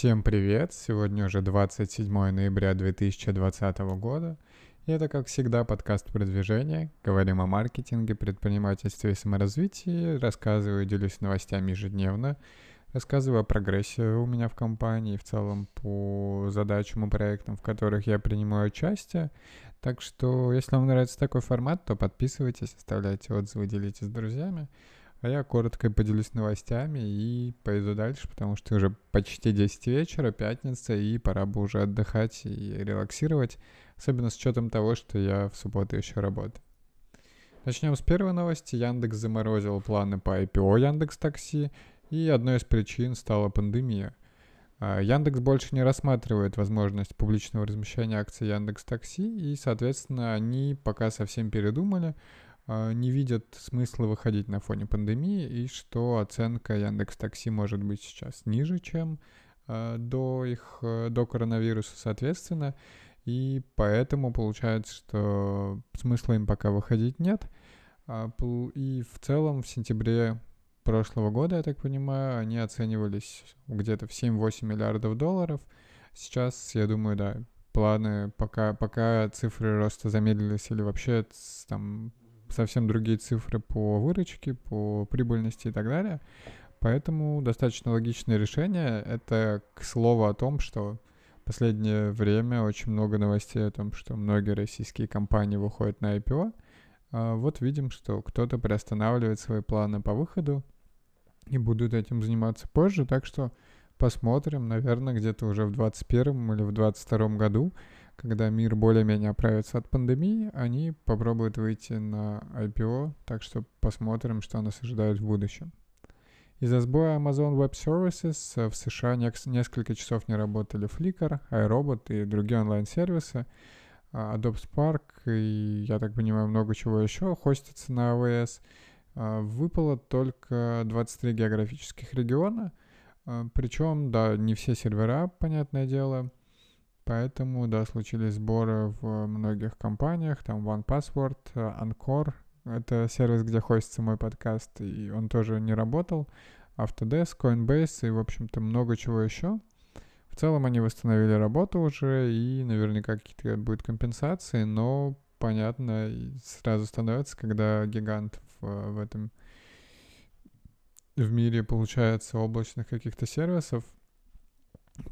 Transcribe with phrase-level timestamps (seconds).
[0.00, 0.72] Всем привет!
[0.72, 4.38] Сегодня уже 27 ноября 2020 года.
[4.86, 6.90] И это, как всегда, подкаст продвижения.
[7.04, 10.16] Говорим о маркетинге, предпринимательстве и саморазвитии.
[10.16, 12.38] Рассказываю, делюсь новостями ежедневно.
[12.94, 18.06] Рассказываю о прогрессе у меня в компании, в целом по задачам и проектам, в которых
[18.06, 19.30] я принимаю участие.
[19.82, 24.66] Так что, если вам нравится такой формат, то подписывайтесь, оставляйте отзывы, делитесь с друзьями.
[25.22, 30.94] А я коротко поделюсь новостями и пойду дальше, потому что уже почти 10 вечера, пятница,
[30.94, 33.58] и пора бы уже отдыхать и релаксировать,
[33.98, 36.62] особенно с учетом того, что я в субботу еще работаю.
[37.66, 38.76] Начнем с первой новости.
[38.76, 41.70] Яндекс заморозил планы по IPO Яндекс Такси,
[42.08, 44.14] и одной из причин стала пандемия.
[44.78, 51.10] А, Яндекс больше не рассматривает возможность публичного размещения акций Яндекс Такси, и, соответственно, они пока
[51.10, 52.14] совсем передумали,
[52.66, 58.42] не видят смысла выходить на фоне пандемии и что оценка Яндекс Такси может быть сейчас
[58.46, 59.18] ниже, чем
[59.70, 62.74] а, до их э, до коронавируса, соответственно,
[63.24, 67.48] и поэтому получается, что смысла им пока выходить нет.
[68.08, 68.32] А,
[68.74, 70.40] и в целом в сентябре
[70.82, 75.60] прошлого года, я так понимаю, они оценивались где-то в 7-8 миллиардов долларов.
[76.14, 77.36] Сейчас, я думаю, да,
[77.72, 81.24] планы, пока, пока цифры роста замедлились или вообще
[81.68, 82.12] там
[82.52, 86.20] совсем другие цифры по выручке, по прибыльности и так далее.
[86.80, 89.02] Поэтому достаточно логичное решение.
[89.02, 90.98] Это к слову о том, что
[91.42, 96.52] в последнее время очень много новостей о том, что многие российские компании выходят на IPO.
[97.12, 100.64] А вот видим, что кто-то приостанавливает свои планы по выходу
[101.48, 103.04] и будут этим заниматься позже.
[103.04, 103.52] Так что
[103.98, 107.74] посмотрим, наверное, где-то уже в 2021 или в 2022 году
[108.20, 114.60] когда мир более-менее оправится от пандемии, они попробуют выйти на IPO, так что посмотрим, что
[114.60, 115.72] нас ожидает в будущем.
[116.58, 122.60] Из-за сбоя Amazon Web Services в США несколько часов не работали Flickr, iRobot и другие
[122.60, 123.46] онлайн-сервисы.
[124.12, 128.60] А, Adobe Spark и, я так понимаю, много чего еще хостится на AWS.
[129.14, 132.72] А, выпало только 23 географических региона.
[133.24, 136.30] А, Причем, да, не все сервера, понятное дело.
[137.10, 142.32] Поэтому, да, случились сборы в многих компаниях, там OnePassword, Anchor,
[142.64, 146.28] это сервис, где хостится мой подкаст, и он тоже не работал,
[146.76, 149.58] Autodesk, Coinbase и, в общем-то, много чего еще.
[150.28, 156.12] В целом они восстановили работу уже, и наверняка какие-то будут компенсации, но понятно
[156.44, 159.32] сразу становится, когда гигант в, в этом
[161.16, 163.82] в мире получается облачных каких-то сервисов,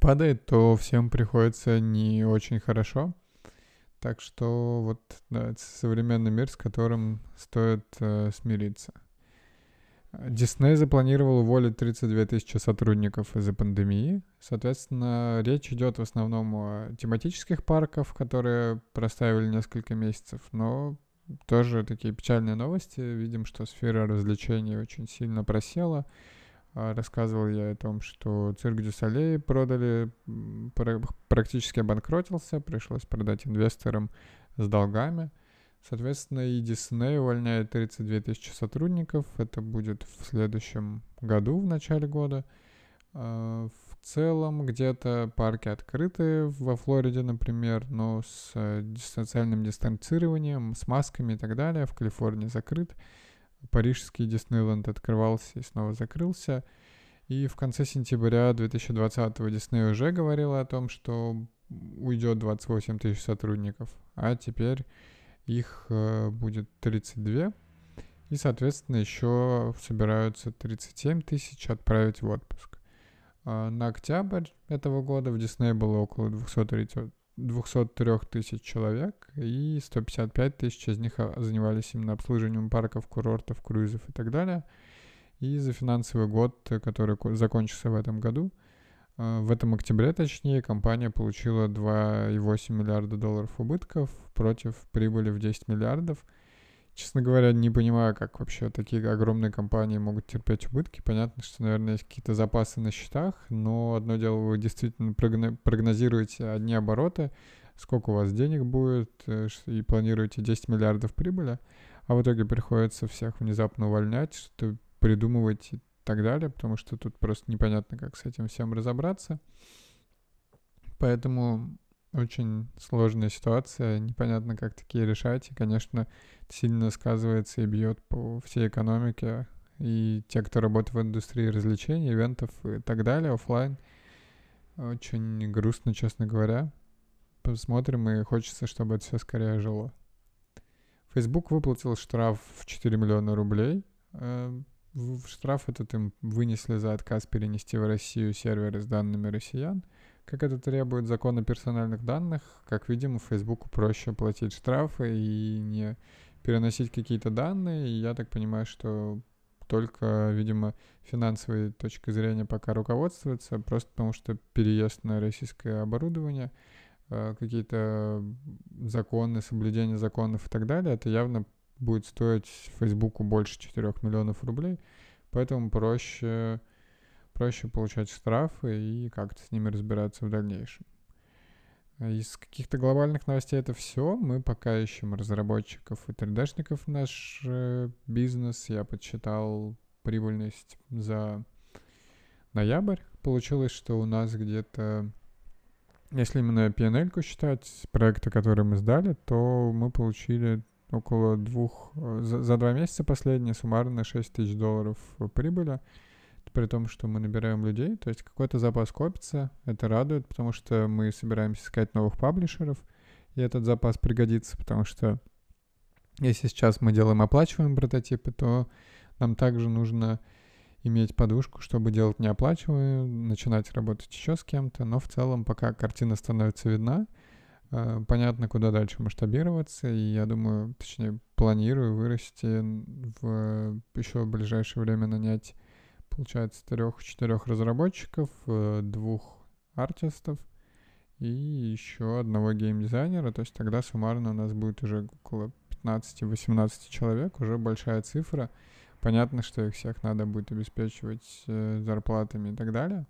[0.00, 3.14] падает, то всем приходится не очень хорошо.
[4.00, 5.00] Так что вот
[5.30, 8.92] да, это современный мир, с которым стоит э, смириться.
[10.12, 14.22] Дисней запланировал уволить 32 тысячи сотрудников из-за пандемии.
[14.40, 20.96] Соответственно, речь идет в основном о тематических парках, которые проставили несколько месяцев, но
[21.46, 23.00] тоже такие печальные новости.
[23.00, 26.06] Видим, что сфера развлечений очень сильно просела.
[26.74, 30.12] А, рассказывал я о том, что цирк Дюсалей продали,
[31.28, 34.10] практически обанкротился, пришлось продать инвесторам
[34.56, 35.30] с долгами.
[35.88, 39.26] Соответственно, и Disney увольняет 32 тысячи сотрудников.
[39.38, 42.44] Это будет в следующем году, в начале года.
[43.14, 50.86] А, в целом, где-то парки открыты во Флориде, например, но с э, социальным дистанцированием, с
[50.86, 51.86] масками и так далее.
[51.86, 52.94] В Калифорнии закрыт
[53.70, 56.64] парижский Диснейленд открывался и снова закрылся.
[57.26, 61.36] И в конце сентября 2020 Дисней уже говорила о том, что
[61.68, 64.86] уйдет 28 тысяч сотрудников, а теперь
[65.44, 67.52] их э, будет 32.
[68.30, 72.78] И, соответственно, еще собираются 37 тысяч отправить в отпуск.
[73.44, 80.56] А на октябрь этого года в Дисней было около 230, 203 тысяч человек, и 155
[80.56, 84.64] тысяч из них а, занимались именно обслуживанием парков, курортов, круизов и так далее.
[85.38, 88.50] И за финансовый год, который закончился в этом году,
[89.16, 95.68] а, в этом октябре, точнее, компания получила 2,8 миллиарда долларов убытков против прибыли в 10
[95.68, 96.24] миллиардов–
[96.98, 101.00] Честно говоря, не понимаю, как вообще такие огромные компании могут терпеть убытки.
[101.00, 106.74] Понятно, что, наверное, есть какие-то запасы на счетах, но одно дело, вы действительно прогнозируете одни
[106.74, 107.30] обороты,
[107.76, 111.60] сколько у вас денег будет, э, и планируете 10 миллиардов прибыли,
[112.08, 117.16] а в итоге приходится всех внезапно увольнять, что придумывать и так далее, потому что тут
[117.16, 119.38] просто непонятно, как с этим всем разобраться.
[120.98, 121.78] Поэтому
[122.12, 126.06] очень сложная ситуация, непонятно, как такие решать, и, конечно,
[126.48, 129.46] сильно сказывается и бьет по всей экономике,
[129.78, 133.78] и те, кто работает в индустрии развлечений, ивентов и так далее, офлайн,
[134.76, 136.72] Очень грустно, честно говоря.
[137.42, 139.92] Посмотрим, и хочется, чтобы это все скорее жило.
[141.14, 143.84] Facebook выплатил штраф в 4 миллиона рублей.
[144.12, 144.60] Э,
[145.26, 149.84] штраф этот им вынесли за отказ перенести в Россию серверы с данными россиян.
[150.28, 155.96] Как это требует закон о персональных данных, как видим, Facebook проще платить штрафы и не
[156.42, 157.88] переносить какие-то данные.
[157.88, 159.22] И я так понимаю, что
[159.68, 166.52] только, видимо, финансовой точкой зрения пока руководствуется, просто потому что переезд на российское оборудование,
[167.08, 168.22] э, какие-то
[168.82, 171.46] законы, соблюдение законов и так далее, это явно
[171.78, 172.46] будет стоить
[172.78, 174.78] Фейсбуку больше 4 миллионов рублей,
[175.30, 176.60] поэтому проще,
[177.38, 180.84] проще получать штрафы и как-то с ними разбираться в дальнейшем.
[182.00, 184.16] Из каких-то глобальных новостей это все.
[184.16, 188.68] Мы пока ищем разработчиков и 3D-шников в наш э, бизнес.
[188.68, 191.44] Я подсчитал прибыльность за
[192.52, 193.00] ноябрь.
[193.22, 195.10] Получилось, что у нас где-то,
[196.10, 202.42] если именно PNL считать, проекты, которые мы сдали, то мы получили около двух, э, за,
[202.42, 204.98] за два месяца последние суммарно 6 тысяч долларов
[205.34, 205.80] прибыли
[206.50, 210.88] при том, что мы набираем людей, то есть какой-то запас копится, это радует, потому что
[210.88, 212.78] мы собираемся искать новых паблишеров,
[213.34, 215.20] и этот запас пригодится, потому что
[216.18, 218.68] если сейчас мы делаем оплачиваемые прототипы, то
[219.18, 220.20] нам также нужно
[220.82, 226.16] иметь подушку, чтобы делать неоплачиваемые, начинать работать еще с кем-то, но в целом пока картина
[226.16, 227.06] становится видна,
[227.70, 232.60] э, понятно, куда дальше масштабироваться, и я думаю, точнее, планирую вырасти
[233.20, 235.54] в еще в ближайшее время нанять
[236.18, 239.38] получается, трех-четырех разработчиков, э, двух
[239.74, 240.36] артистов
[241.20, 243.30] и еще одного геймдизайнера.
[243.30, 248.50] То есть тогда суммарно у нас будет уже около 15-18 человек, уже большая цифра.
[249.00, 253.06] Понятно, что их всех надо будет обеспечивать э, зарплатами и так далее.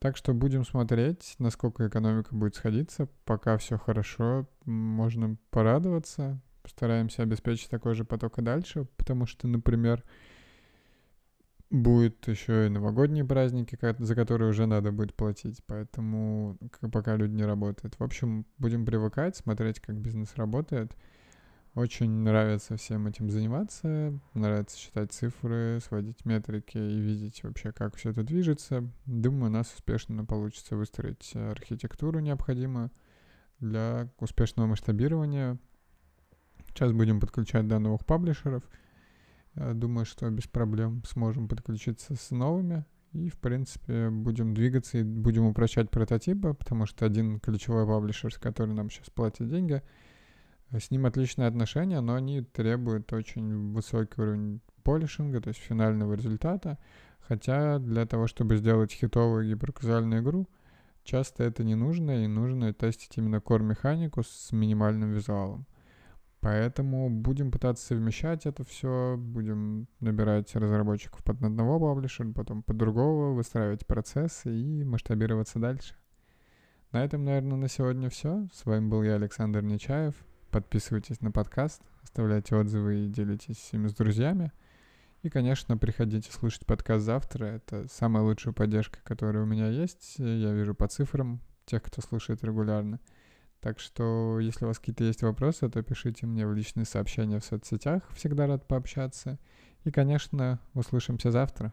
[0.00, 3.08] Так что будем смотреть, насколько экономика будет сходиться.
[3.26, 6.40] Пока все хорошо, можно порадоваться.
[6.64, 10.02] Постараемся обеспечить такой же поток и дальше, потому что, например,
[11.70, 16.56] будет еще и новогодние праздники, за которые уже надо будет платить, поэтому
[16.92, 17.98] пока люди не работают.
[17.98, 20.96] В общем, будем привыкать, смотреть, как бизнес работает.
[21.74, 28.10] Очень нравится всем этим заниматься, нравится считать цифры, сводить метрики и видеть вообще, как все
[28.10, 28.90] это движется.
[29.04, 32.90] Думаю, у нас успешно получится выстроить архитектуру необходимую
[33.60, 35.58] для успешного масштабирования.
[36.68, 38.64] Сейчас будем подключать до новых паблишеров—
[39.74, 42.84] думаю, что без проблем сможем подключиться с новыми.
[43.12, 48.38] И, в принципе, будем двигаться и будем упрощать прототипы, потому что один ключевой паблишер, с
[48.38, 49.82] которым нам сейчас платят деньги,
[50.70, 56.14] э, с ним отличные отношения, но они требуют очень высокий уровень полишинга, то есть финального
[56.14, 56.78] результата.
[57.20, 60.46] Хотя для того, чтобы сделать хитовую гиперказуальную игру,
[61.02, 65.66] часто это не нужно, и нужно тестить именно core-механику с минимальным визуалом.
[66.40, 73.34] Поэтому будем пытаться совмещать это все, будем набирать разработчиков под одного паблишера, потом под другого,
[73.34, 75.94] выстраивать процессы и масштабироваться дальше.
[76.92, 78.48] На этом, наверное, на сегодня все.
[78.52, 80.14] С вами был я, Александр Нечаев.
[80.50, 84.52] Подписывайтесь на подкаст, оставляйте отзывы и делитесь ими с друзьями.
[85.22, 87.46] И, конечно, приходите слушать подкаст завтра.
[87.46, 90.14] Это самая лучшая поддержка, которая у меня есть.
[90.18, 93.00] Я вижу по цифрам тех, кто слушает регулярно.
[93.60, 97.44] Так что, если у вас какие-то есть вопросы, то пишите мне в личные сообщения в
[97.44, 98.02] соцсетях.
[98.14, 99.38] Всегда рад пообщаться.
[99.84, 101.72] И, конечно, услышимся завтра.